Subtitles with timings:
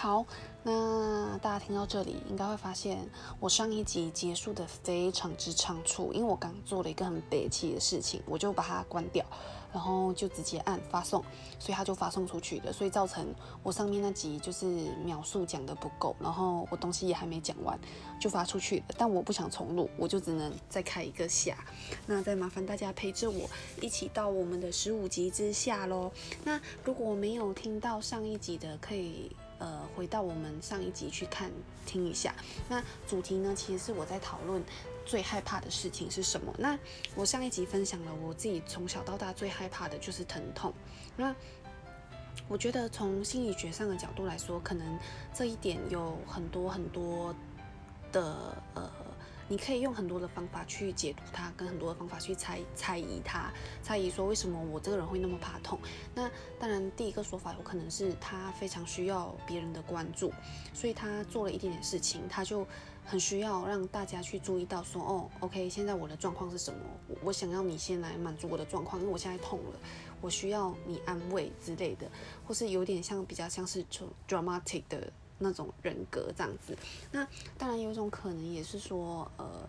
[0.00, 0.24] 好，
[0.62, 3.04] 那大家听到这里，应该会发现
[3.40, 9.26] 我上一集结束的非常之仓促，因为我刚做了一个很悲气的事情，我就把它关掉，
[9.72, 11.20] 然后就直接按发送，
[11.58, 13.26] 所以它就发送出去的，所以造成
[13.64, 14.66] 我上面那集就是
[15.04, 17.76] 秒数讲的不够，然后我东西也还没讲完
[18.20, 21.58] 就发出去了，但我不想重录，我就只能再开一个下，
[22.06, 23.50] 那再麻烦大家陪着我
[23.82, 26.12] 一起到我们的十五集之下喽。
[26.44, 29.34] 那如果没有听到上一集的，可以。
[29.58, 31.50] 呃，回到我们上一集去看
[31.84, 32.34] 听一下。
[32.68, 34.62] 那主题呢，其实是我在讨论
[35.04, 36.54] 最害怕的事情是什么。
[36.58, 36.78] 那
[37.14, 40.72] 我上一集分享了我自己从小到大最害怕的就是疼痛。
[41.16, 41.34] 那
[42.48, 44.98] 我觉得从心理学上的角度来说，可能
[45.34, 47.34] 这一点有很多很多
[48.12, 48.90] 的呃。
[49.48, 53.50] 你可以用很多的方法去解读它，跟很多的方法去猜猜疑它，
[53.82, 55.78] 猜疑说为什么我这个人会那么怕痛。
[56.14, 60.30] 那当然，第一个说法有可能是他非常需要别人的关注，
[60.74, 62.66] 所以他做了一点点事情，他就
[63.06, 66.80] 很需要让大家去注意到说，哦，OK，现在我的状况是什么？
[67.22, 69.78] 我想要你先来满足我的状况，因为我现在痛了，
[70.20, 72.06] 我需要你安慰之类的，
[72.46, 73.82] 或是有点像比较像是
[74.28, 75.10] dramatic 的。
[75.38, 76.76] 那种人格这样子，
[77.12, 79.68] 那当然有一种可能也是说，呃，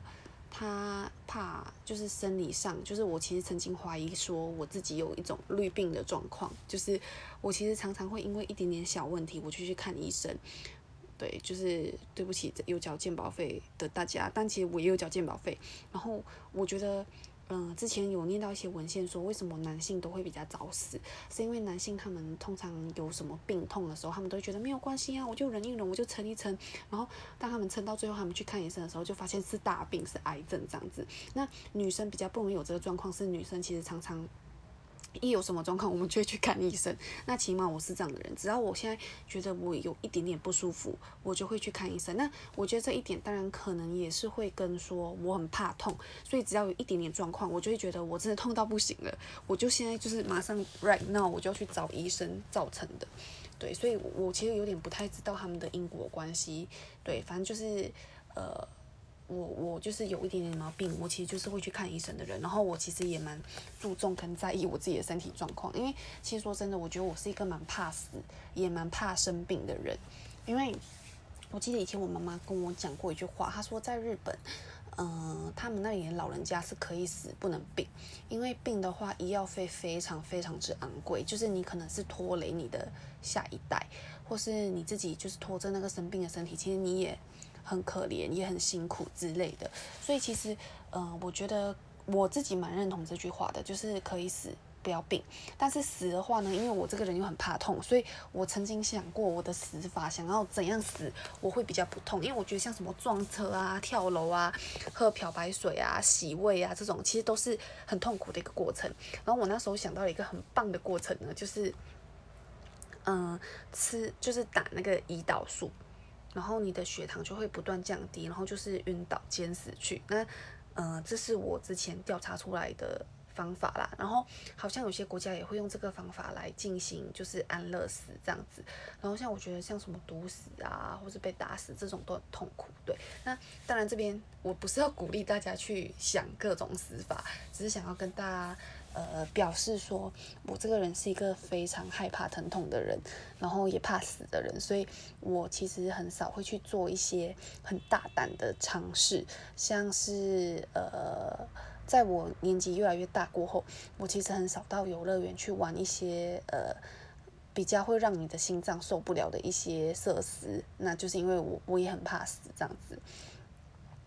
[0.50, 7.00] 他怕就是生理上，就是我其实曾经怀疑说我自己有一种绿病的状况，就是
[7.42, 10.36] 我其实常常会因为一点点小问题我就去看医生，
[11.18, 15.58] 对，就是对不起有交健保费的大家，但其实我也有交健保费，
[15.92, 17.06] 然后我觉得。
[17.50, 21.00] 嗯，之前有念到一些文献说，为什么男性都会比较早死，
[21.32, 26.56] 是因为男性他们通常有什么病痛的时候，他们都会觉得没有关系啊，我就忍一忍，我就撑一撑。
[26.92, 27.08] 然后
[27.40, 31.06] 当他们撑到最后，他们去看医生的时候，就发现是大病，是癌症这样子。
[31.34, 34.28] 那女生比较不容易有这个状况，是女生其实常常。
[35.22, 36.96] 一有什么状况，我们就会去看医生。
[37.26, 42.16] 那起码我是这样的人，只要我现在觉得我有一点点不舒服，我就会去看医生。
[42.16, 49.18] 那我觉得这一点当然可能也是会跟说我很怕痛，所以只要有一点点状况，我就会觉得我真的痛到不行了，
[49.48, 53.08] 我就现在就是马上 right now 我就要去找医生造成的。
[53.58, 56.68] 对，所以我其实有点不太知道他们的因果关系。
[57.04, 57.92] 对，反正就是
[58.36, 58.68] 呃。
[59.30, 63.40] 我我就是有一点点毛病，我其实就是会去看医生的人，然后我其实也蛮
[63.80, 68.08] 注重跟在意我自己的身体状况，因为其实说真的，我觉得我是一个蛮怕死，
[68.56, 69.96] 也蛮怕生病的人，
[70.48, 70.76] 因为
[71.52, 74.36] 我记得以前我妈妈跟我讲过一句话，她说在日本，
[74.98, 77.86] 嗯，他们那里的老人家是可以死不能病，
[78.30, 82.92] 因为病的话医药费非常非常之昂贵，就是你可能是拖累你的
[83.22, 83.86] 下一代，
[84.28, 87.16] 或是你自己就是拖着那个生病的身体，其实你也。
[87.70, 89.70] 很可怜，也很辛苦之类的，
[90.02, 90.58] 所以其实，
[90.92, 91.76] 嗯，我觉得
[92.08, 95.22] 我自己蛮认同这句话的，就是可以死不要病。
[95.56, 102.24] 但是死的话呢，因为我这个人又很怕痛，所以我曾经想过我的死法，想要怎样死我会比较不痛。
[102.24, 104.52] 因为我觉得像什么撞车啊、跳楼啊、
[104.92, 108.92] 喝漂白水啊、洗胃啊这种，其实都是很痛苦的一个过程。
[109.24, 111.72] 然后我那时候想到了一个很棒的过程呢，就是，
[113.06, 113.40] 嗯，
[113.72, 115.70] 吃就是打那个胰岛素。
[116.34, 120.02] 然后你的血糖就会不断降低，然后就是晕倒、坚死去。
[120.08, 120.26] 那，
[120.74, 123.90] 呃，这是我之前调查出来的方法啦。
[123.98, 124.26] 然后
[124.56, 128.64] 好像有些国家也会用这个方法来进行，就是安乐死这样子。
[129.02, 132.68] 然后像我觉得像什么毒死啊，或是被打死这种都很痛苦。
[132.86, 138.58] 对，那当然这边我不是要鼓励大家去想各种死法，只是想要跟大家。
[139.14, 140.12] 呃，表示说
[140.48, 143.00] 我这个人是一个非常害怕疼痛的人，
[143.40, 144.88] 然后也怕死的人，所以
[145.20, 151.48] 我其实很少会去做一些很大胆的尝试，像是呃，
[151.88, 153.64] 在我年纪越来越大过后，
[153.98, 156.76] 我其实很少到游乐园去玩一些呃
[157.54, 163.00] 比较会让你的心脏受不了的一些设施，那就是因为我我也很怕死这样子。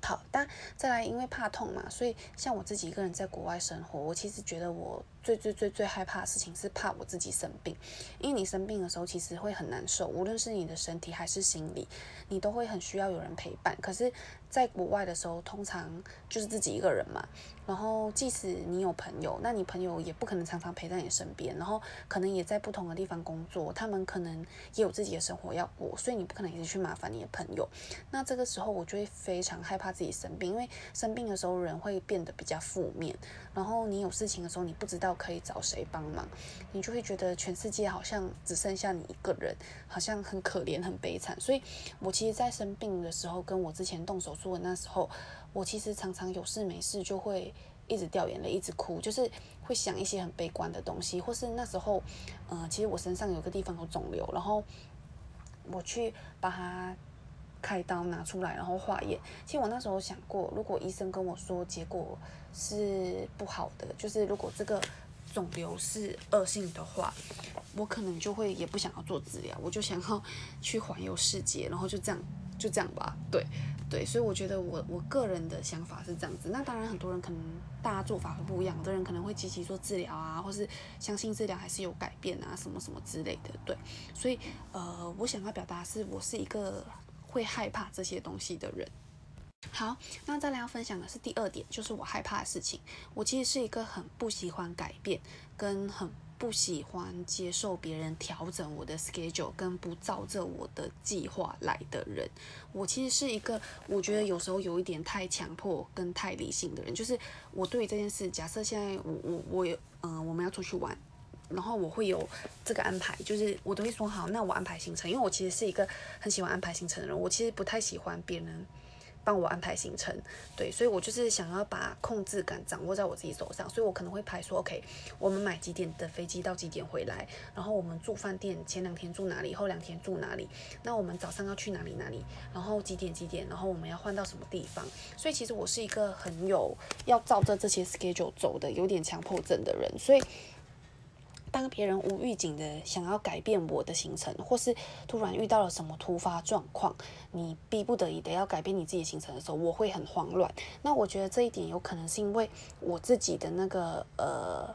[0.03, 0.47] 好，但
[0.77, 5.03] 再来，因为怕痛嘛，所以像我自己一个人在国外生活，我其实觉得我。
[5.23, 7.77] 最最最最害怕的事情是怕我自己生病，
[8.19, 11.87] 因为你生病的时候其实会很难受，无论是你的身体还是心理，
[12.29, 13.77] 你都会很需要有人陪伴。
[13.81, 14.13] 可是，
[14.51, 17.25] 在国外的时候，通常就是自己一个人嘛，
[17.67, 27.69] 然后即使你有朋友，那你朋友也不可能常常陪在你身边，然后可能也在不同的地方工作，他们可能也有自己的生活要过，所以你不可能一直去麻烦你的朋友。
[28.11, 33.17] 那这个时候我就会非常害怕自己生病，因为生病的时候人会变得比较负面，
[33.55, 35.12] 然后你有事情的时候你不知道。
[35.15, 36.27] 可以找谁帮忙，
[36.73, 39.57] 你就会觉得全世界好像只剩下你一个人，
[39.87, 41.39] 好像很可怜、很悲惨。
[41.41, 41.63] 所以，
[42.01, 45.09] 我其实，在生病的时候，跟我之前动手术的那时候，
[45.53, 47.53] 我其实常常有事没事就会
[47.89, 49.31] 一直掉眼泪，一直哭，就是
[49.63, 52.03] 会想一些很悲观的东西，或是那时候，
[52.49, 54.63] 呃，其实我身上有个地方有肿瘤，然后
[55.71, 56.97] 我去把它
[57.63, 59.19] 开刀拿出来，然后化验。
[59.47, 62.19] 其实我那时候想过，如果医生跟我说结果
[62.53, 64.83] 是不好的，就是如果这个
[65.33, 67.15] 肿瘤是恶性的话，
[67.77, 70.23] 我可能就会也不想要做治疗，我就想要
[70.61, 72.21] 去环游世界，然后就这样。
[72.59, 73.45] 就这样吧，对，
[73.91, 76.49] 对，所以我觉得我我个人的想法是这样子。
[76.51, 77.41] 那当然，很多人可能
[77.83, 80.69] 大家做法会不一样，有的人可能会积极做治疗啊，或是
[81.01, 83.77] 相信治疗还是有改变啊，什么什么之类的，对。
[84.15, 84.39] 所以，
[84.71, 86.85] 呃，我想要表达是我是一个
[87.33, 88.89] 会害怕这些东西的人。
[89.73, 89.97] 好，
[90.27, 92.79] 那再来要分享的是第二点，就是我害怕的事情。
[93.15, 95.21] 我其实是一个很不喜欢改变，
[95.57, 96.09] 跟很。
[96.39, 102.29] 不喜欢接受别人调整我的 schedule，跟不照着我的计划来的人，
[102.73, 106.93] 我其实是一个我觉得有时候有一点太强迫跟太理性的人。
[106.93, 107.17] 就是
[107.53, 110.99] 我对于这件事，假设现在我我我有嗯我们要出去玩，
[111.53, 112.29] 然后我会有
[112.65, 115.87] 这个安排，就是我都会说好，那我安排行程，因为我其实是一个
[116.19, 118.67] 很喜欢安排行程的人，我其实不太喜欢别人。
[119.25, 120.13] 帮我安排行程，
[120.57, 124.83] 对，所以我就是想要把控制感掌握在我自己手上，所以我可能会排说，OK，
[125.17, 130.49] 我们买几点的飞机到几点回来，然后我们住饭店，前两天住哪里，后两天住哪里，
[130.83, 134.85] 那我们早上要去哪里哪里，然后几点几点，然后我们要换到什么地方，
[135.17, 140.21] 所以其实我是一个很有要照着这些 schedule 走的，有点强迫症的人，所以。
[141.53, 144.75] 当别人无预警的想要改变我的行程，或是
[145.07, 146.93] 突然遇到了什么突发状况，
[147.31, 150.53] 你逼不得已的要改变你自己行程的时候，我会很慌乱。
[150.81, 152.49] 那我觉得这一点有可能是因为
[152.81, 154.75] 我自己的那个呃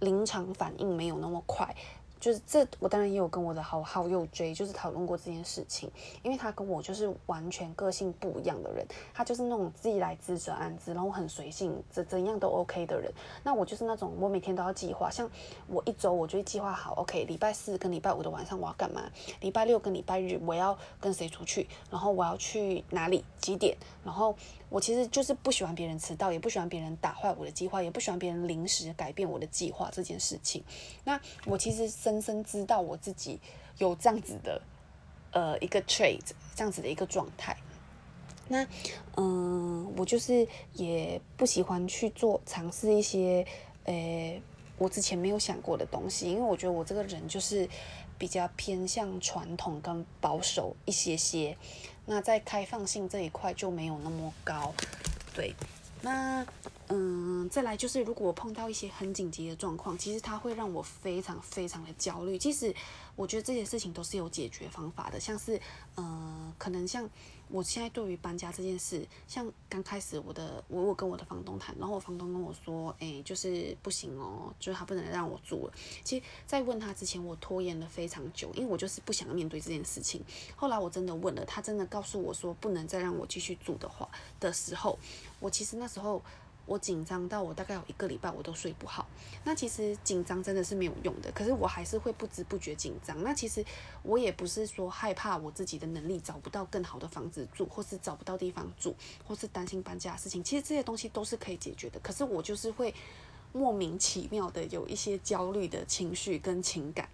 [0.00, 1.74] 临场反应没有那么快。
[2.20, 5.90] 就是这，我当然也有跟我的好好友追，就是讨论过这件事情，
[6.22, 13.12] 因为他跟我就是完全个性不一样的人，他就是那种自己来自则安之，然后很随性，怎怎样都 OK 的人。
[13.42, 15.30] 那我就是那种我每天都要计划，像
[15.68, 19.10] 我一周我就会计划好，OK，礼拜四跟礼拜五的晚上我要干嘛，
[19.40, 24.34] 礼拜六跟礼拜日我要跟谁出去，然后我要去哪里几点，然后。
[24.70, 30.62] 我其实就是不喜欢别人迟到，也不喜欢别人打坏我的计划，也不喜欢别人临时改变我的计划这件事情。
[31.04, 33.38] 那我其实深深知道我自己
[33.76, 34.62] 有这样子的
[35.32, 36.22] 呃一个 trait，
[36.54, 37.54] 这样子的一个状态。
[38.48, 38.66] 那
[39.16, 43.46] 嗯，我就是也不喜欢去做尝试一些
[43.84, 44.40] 呃
[44.78, 47.68] 我之前没有想过的东西，因为我觉得我这个人就是
[48.16, 51.54] 比较偏向传统跟保守一些些。
[52.06, 54.72] 那在开放性这一块就没有那么高，
[55.34, 55.54] 对。
[56.00, 56.46] 那
[56.88, 62.38] 嗯，再来就是如果我碰到一些很紧急的状况，其实它会让我非常非常的焦虑。
[62.38, 62.74] 即使
[63.16, 65.60] 我觉得这些事情都是有解决方法的，像是
[65.96, 67.08] 嗯，可能像。
[67.50, 75.72] 我现在对于搬家这件事，像刚开始我的我我跟我的房东谈，然后我房东跟我说，哎，就是不行哦，就是他不能让我住了。
[76.04, 80.22] 其实，在问他之前，我拖延了非常久，因为我就是不想面对这件事情。
[80.56, 84.06] 后来我真的问了，他真的告诉我说不能再让我继续住的话
[84.38, 84.98] 的时候，
[85.40, 86.22] 我其实那时候。
[86.68, 89.06] 我紧张到我大概有一个礼拜我都睡不好，
[89.42, 93.22] 那其实紧张真的是没有用的，可是我还是会不知不觉紧张。
[93.22, 93.64] 那其实
[94.02, 98.94] 我也不是说害怕我自己的能力找不到更好的房子住，或是找不到地方住，
[99.26, 101.98] 或是担心搬家的事情，其实这些东西都是可以解决的。
[102.00, 102.94] 可是我就是会
[103.54, 107.08] 莫名其妙的有一些焦虑的情绪跟情感，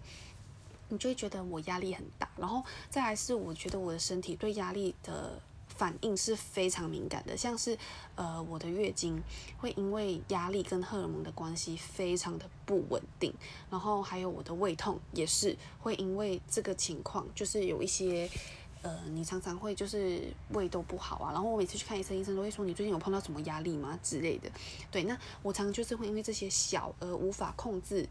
[0.89, 5.41] 你就会觉得我压力很大，然后再来是我觉得我的身体对压力的。
[5.75, 7.77] 反应是非常敏感的，像是，
[8.15, 9.21] 呃，我的月经
[9.57, 13.33] 会因为压力跟荷尔蒙的关系非常的不稳定，
[13.69, 18.29] 然后还有我的胃痛也是会因为这个情况，就是有一些，
[18.83, 24.49] 呃，你常常会就是胃都不好啊，然后我每次去看医生，医生都会说你最近有碰到什么压力吗之类的，
[24.89, 28.07] 对，那我常常就是会因为这些小而无法控制。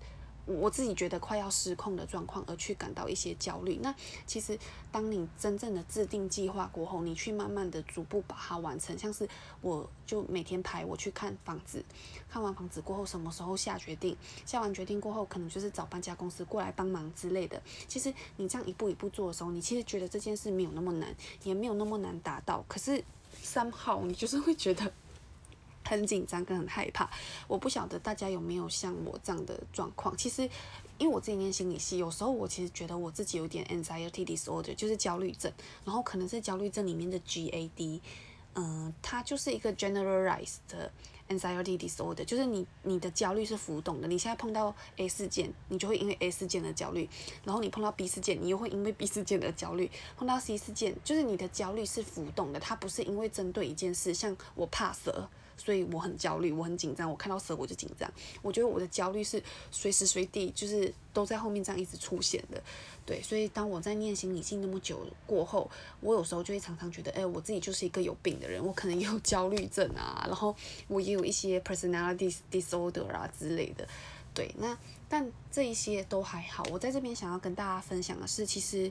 [0.47, 3.79] 我自己觉得快要失控的状况，而去感到一些焦虑。
[3.83, 3.95] 那
[4.27, 4.59] 其实，
[4.93, 8.97] 当你真正的制定计划过后，你去慢慢的逐步把它完成。
[8.99, 9.27] 像是
[9.61, 11.83] 我就每天排我去看房子，
[12.29, 17.63] 看完房子过后什么时候下决定，下完决定过后可能就是找搬家公司过来帮忙之类的。
[17.89, 22.65] 其实你这样一步一步做的时候，你其实觉得这件事没有那么难，也没有那么难达到。
[22.69, 23.03] 可是
[23.41, 24.93] 三号你就是会觉得。
[25.85, 27.09] 很紧张跟很害怕，
[27.47, 30.17] 我不晓得大家有没有像我这样的状况。
[30.17, 30.43] 其实，
[30.99, 35.53] 因为我自己念心理系，有时候我其实觉得我自己有点 anxiety disorder，就是焦虑症。
[35.85, 38.01] 然后可能是焦虑症里面的 GAD，
[38.55, 40.59] 嗯，它就是一个 generalized
[41.29, 44.07] anxiety disorder，就是你你的焦虑是浮动的。
[44.07, 47.09] 你现在碰到 A 事件，你就会因为 A 事件的焦虑；
[47.45, 55.29] 然后你碰到 B 事件，你又会因为 B 事件的焦虑；碰到 C 事件，就是你的焦虑是浮动的，它不是因为针对一件事，像我怕蛇。
[55.57, 58.11] 所以我很焦虑，我很紧张，我看到蛇我就紧张。
[58.43, 62.63] 我觉得我的焦虑是随时随地就是都在后面这样一直出现的，
[63.07, 63.23] 对。
[63.23, 65.71] 所以当我在念心理性那么久过后，
[66.01, 70.55] 我有时候就会常常觉得，哎，我自己就是一个有病的人，我可能也有焦虑症啊，然后
[70.89, 73.89] 我也有一些 personality disorder 啊之类的，
[74.33, 74.55] 对。
[74.59, 74.77] 那
[75.09, 76.65] 但这一些都还好。
[76.71, 78.91] 我在这边想要跟大家分享的是，其实。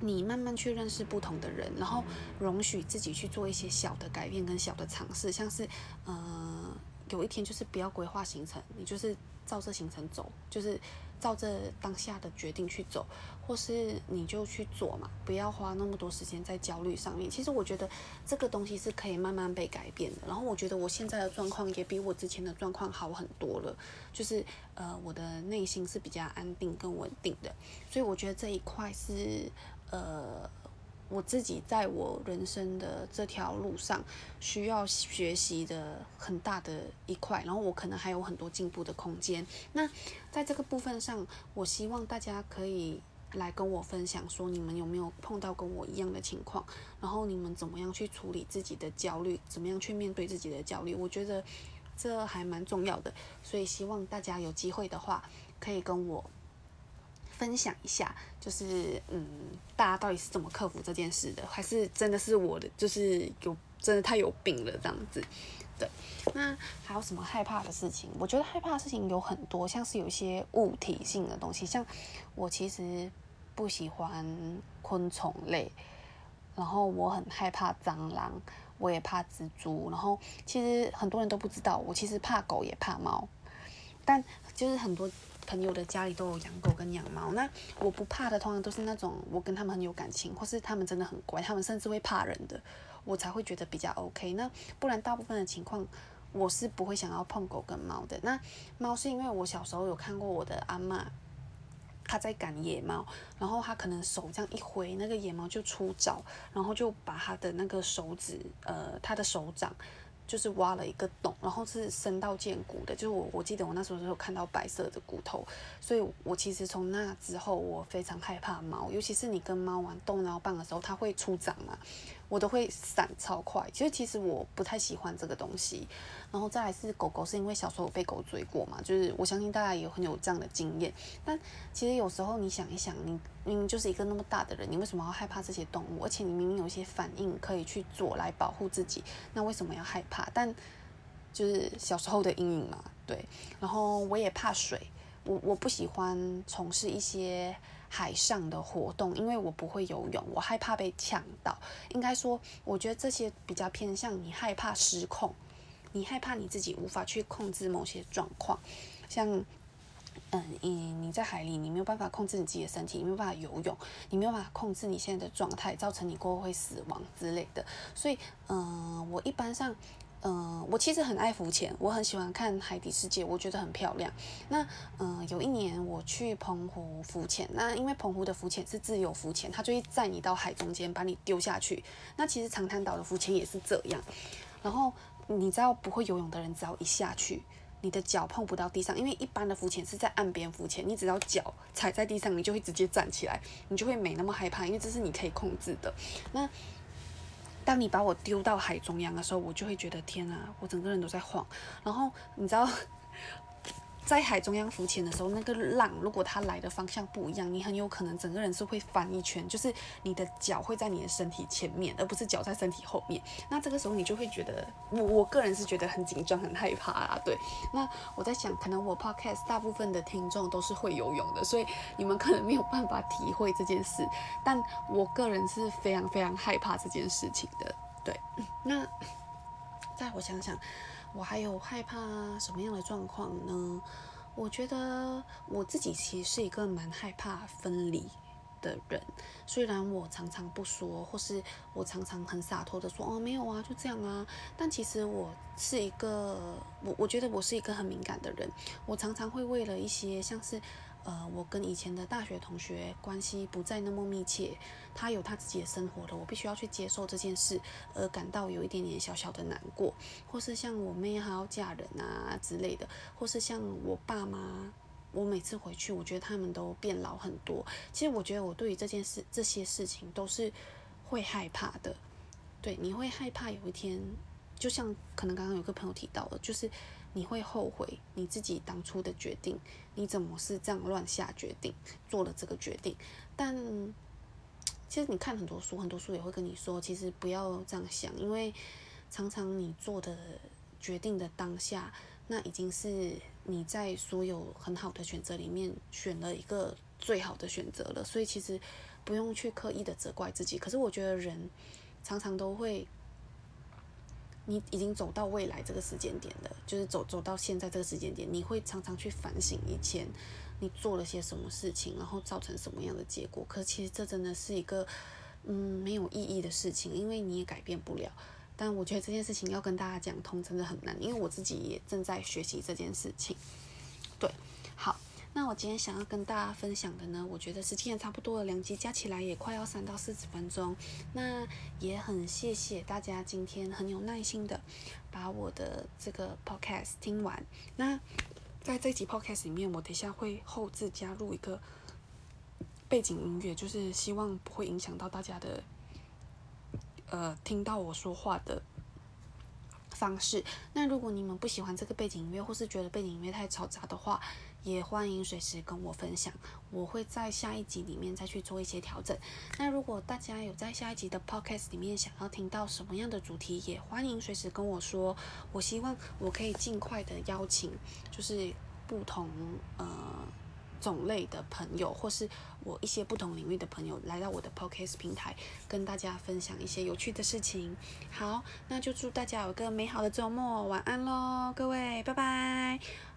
[0.00, 2.04] 你慢慢去认识不同的人，然后
[2.38, 5.68] 容许自己去做一些小的改变跟小的尝试，像是，
[6.04, 6.76] 呃，
[7.10, 10.80] 有一天就是不要规划行程，你就是照这行程走，就是
[11.18, 13.04] 照这当下的决定去走，
[13.44, 17.28] 或是你就去做嘛，不要花那么多时间在焦虑上面。
[17.28, 17.90] 其实我觉得
[18.24, 20.18] 这个东西是可以慢慢被改变的。
[20.28, 23.76] 然后我觉得我现在的状况也比我之前的状况好很多了，
[24.12, 27.52] 就是呃，我的内心是比较安定跟稳定的，
[27.90, 29.50] 所以我觉得这一块是。
[29.90, 30.50] 呃，
[31.08, 34.04] 我自己在我人生的这条路上
[34.40, 39.46] 需要学习的很大的一块，然后我可能还有很多进步的空间。
[39.72, 39.88] 那
[40.30, 43.00] 在这个部分上，我希望大家可以
[43.32, 46.62] 来跟我分享，说你们有没有碰到跟我一样的情况，
[47.00, 50.94] 然后你们怎么样去处理自己的焦虑，怎么样去面对自己的焦虑？
[50.94, 51.42] 我觉得
[51.96, 53.10] 这还蛮重要的，
[53.42, 55.24] 所以希望大家有机会的话，
[55.58, 56.22] 可以跟我。
[57.38, 59.24] 分享一下，就是嗯，
[59.76, 61.46] 大家到底是怎么克服这件事的？
[61.46, 65.24] 还是真的是我的，就是有真的太有病了这样子？
[65.78, 65.88] 对，
[66.34, 68.10] 那还有什么害怕的事情？
[68.18, 71.86] 我觉得害怕的事情有很多，像是有一些物体性的东西，像
[72.34, 73.08] 我其实
[73.54, 75.70] 不喜欢昆虫类，
[76.56, 78.32] 然后我很害怕蟑螂，
[78.78, 83.28] 我也怕蜘蛛，然后其实很多人都不知道，我其实怕狗也怕猫，
[84.04, 84.24] 但
[84.56, 85.08] 就是很多。
[85.48, 87.48] 朋友的家里都有养狗跟养猫，那
[87.80, 92.60] 我不怕的，通常都是那种我跟他们很有感情，或是他们真的很乖，他们甚至会怕人的，
[93.06, 94.34] 我才会觉得比较 OK。
[94.34, 95.86] 那不然大部分的情况，
[96.32, 98.20] 我是不会想要碰狗跟猫的。
[98.22, 98.38] 那
[98.76, 101.06] 猫是因为我小时候有看过我的阿妈，
[102.04, 103.06] 她在赶野猫，
[103.38, 109.74] 然后她可能手这样一挥，那个野猫就出爪，然后就把她的那个手指，呃，她的手掌。
[110.28, 112.94] 就是挖了一个洞，然后是深到见骨的。
[112.94, 115.44] 就是我我记得我那时候有看到白色的骨头，
[115.80, 121.76] 所以我其实从那之后我非常害怕猫，尤其是你跟猫玩逗猫棒的时候，它会出掌嘛。
[122.28, 125.88] 我都会闪超快，其实其实我不太喜欢这个东西。
[126.30, 130.92] 然后再来是狗狗，是因为小时候被狗追过嘛，就是我相信大家也有很有这样的经验。
[131.24, 131.38] 但
[131.72, 136.04] 其实有时候你想一想，你明明就是一个那么大的人，你为什么要害怕这些动物？
[136.04, 140.28] 而且你明明有一些反应可以去做来保护自己，那为什么要害怕？
[140.34, 140.54] 但
[141.32, 143.24] 就是小时候的阴影嘛，对。
[143.58, 144.88] 然后我也怕水，
[145.24, 147.56] 我我不喜欢从事一些。
[147.88, 151.56] 海上的活动，因为我不会游泳，我害怕被呛到。
[151.90, 155.34] 应该说，我觉得这些比较偏向你害怕失控，
[155.92, 158.58] 你害怕你自己无法去控制某些状况，
[159.08, 159.26] 像，
[160.30, 163.76] 嗯，你你在海里，你没有办法控制你自己的身体，你没有办法游泳，
[164.10, 167.64] 你没有办法控制你现在的状态，造成你过后会死亡之类的。
[167.94, 168.18] 所以，
[168.48, 169.74] 嗯，我一般上。
[170.22, 174.12] 嗯，我其实很爱浮潜，我很喜欢看海底世界，我觉得很漂亮。
[174.48, 174.66] 那
[174.98, 181.84] 嗯，有一年我去澎湖浮潜，那因为澎湖的浮潜是自由浮潜，它就会载你到海中间把你丢下去。
[182.16, 184.02] 那其实长滩岛的浮潜也是这样。
[184.60, 184.92] 然后
[185.28, 187.40] 你知道不会游泳的人，只要一下去，
[187.80, 195.94] 你的脚碰不到地上，因为一般的浮潜是在岸边浮潜，你只要脚踩在地上，你就会直接站起来，你就会没那么害怕，因为这是你可以控制的。
[196.32, 196.48] 那
[197.68, 201.46] 当你把我丢到海中央的时候，我就会觉得天啊，我整个人都在晃。
[201.84, 202.66] 然后你知道，
[204.08, 209.70] 在海中央浮潜的时候，那个浪如果它来的方向不一样，你很有可能整个人是会翻一圈，就是
[210.02, 213.20] 你的脚会在你的身体前面，而不是脚在身体后面。
[213.50, 217.20] 那这个时候你就会觉得，我我个人是觉得很紧张、很害怕啊。
[217.22, 217.36] 对，
[217.70, 221.66] 那我在想，可能我 podcast 大部分的听众都是会游泳的，所以
[221.98, 224.08] 你们可能没有办法体会这件事。
[224.42, 227.74] 但我个人是非常非常害怕这件事情的。
[228.02, 228.18] 对，
[228.64, 228.86] 那
[229.94, 230.58] 再我想想。
[231.14, 231.96] 我还有害怕
[232.38, 233.80] 什么样的状况呢？
[234.34, 238.08] 我觉得我自己其实是一个蛮害怕分离
[238.60, 239.02] 的人，
[239.46, 241.42] 虽然我常常不说，或是
[241.74, 248.48] 我常常很洒脱的说哦没有啊，就这样啊，但其实我是一个，我我觉得我是一个很敏感的人，
[248.86, 250.60] 我常常会为了一些像是。
[251.04, 254.58] 呃，我跟以前的大学同学关系不再那么密切，
[254.94, 257.58] 他有他自己的生活了，我必须要去接受这件事，
[257.94, 259.94] 而感到有一点点小小的难过，
[260.26, 262.86] 或是像我妹还要嫁人啊之类的，
[263.16, 264.70] 或是像我爸妈，
[265.12, 267.64] 我每次回去，我觉得他们都变老很多。
[267.90, 270.52] 其实我觉得我对于这件事、这些事情都是
[271.06, 271.96] 会害怕的。
[272.60, 273.98] 对，你会害怕有一天
[274.56, 276.70] 就像可能刚刚有个朋友提到的，就是
[277.18, 279.58] 你会后悔你自己当初的决定，
[279.96, 281.74] 你怎么是这样乱下决定，
[282.08, 282.94] 做了这个决定？
[283.34, 283.56] 但
[284.88, 288.54] 其实你看很多书，很多书也会跟你说，其实不要这样想，因为
[289.10, 290.16] 常常你做的
[290.78, 291.92] 决定的当下，
[292.28, 298.60] 那已经是你在所有很好的选择里面选了一个最好的选择了，所以其实
[299.04, 300.56] 不用去刻意的责怪自己。
[300.56, 301.50] 可是我觉得人
[302.04, 302.86] 常常都会。
[304.50, 310.08] 你已经走到未来这个时间点了，就是走走到现在这个时间点，你会常常去反省以前
[310.58, 313.44] 你做了些什么事情，然后造成什么样的结果。
[313.46, 314.86] 可其实这真的是一个
[315.44, 318.10] 嗯没有意义的事情，因为你也改变不了。
[318.56, 323.36] 但我觉得这件事情要跟大家讲通真的很难，因为我自己也正在学习这件事情。
[324.18, 324.30] 对，
[324.74, 324.98] 好。
[325.38, 330.74] 那我今天想要跟大家分享的呢，我觉得时间也差不多了，两集加起来也快要三到四十分钟。
[331.12, 331.46] 那
[331.78, 334.60] 也很谢谢大家今天很有耐心的
[335.12, 337.46] 把我的这个 podcast 听完。
[337.76, 338.00] 那
[338.60, 341.60] 在这集 podcast 里面，我等一下会后置加入一个
[342.88, 345.62] 背景音乐，就是希望不会影响到大家的
[347.10, 348.60] 呃听到我说话的
[349.98, 350.44] 方式。
[350.72, 354.20] 那如果你们不喜欢这个背景音乐，或是觉得背景音乐太嘈杂的话，
[354.62, 356.32] 也欢迎随时跟我分享，
[356.70, 359.16] 我会在下一集里面再去做一些调整。
[359.58, 365.16] 那如果大家有在下一集的 podcast 里面想要听到什么样的主题，也欢迎随时跟我说。
[365.52, 367.72] 我希望我可以尽快的邀请，
[368.10, 368.52] 就是
[368.86, 369.28] 不同
[369.78, 369.86] 呃
[370.80, 372.28] 种类的朋友，或是
[372.64, 375.34] 我一些不同领域的朋友来到我的 podcast 平台，
[375.66, 377.76] 跟大家分享一些有趣的事情。
[378.10, 383.07] 好，那就祝大家有个美好的周末，晚安喽，各位，拜拜。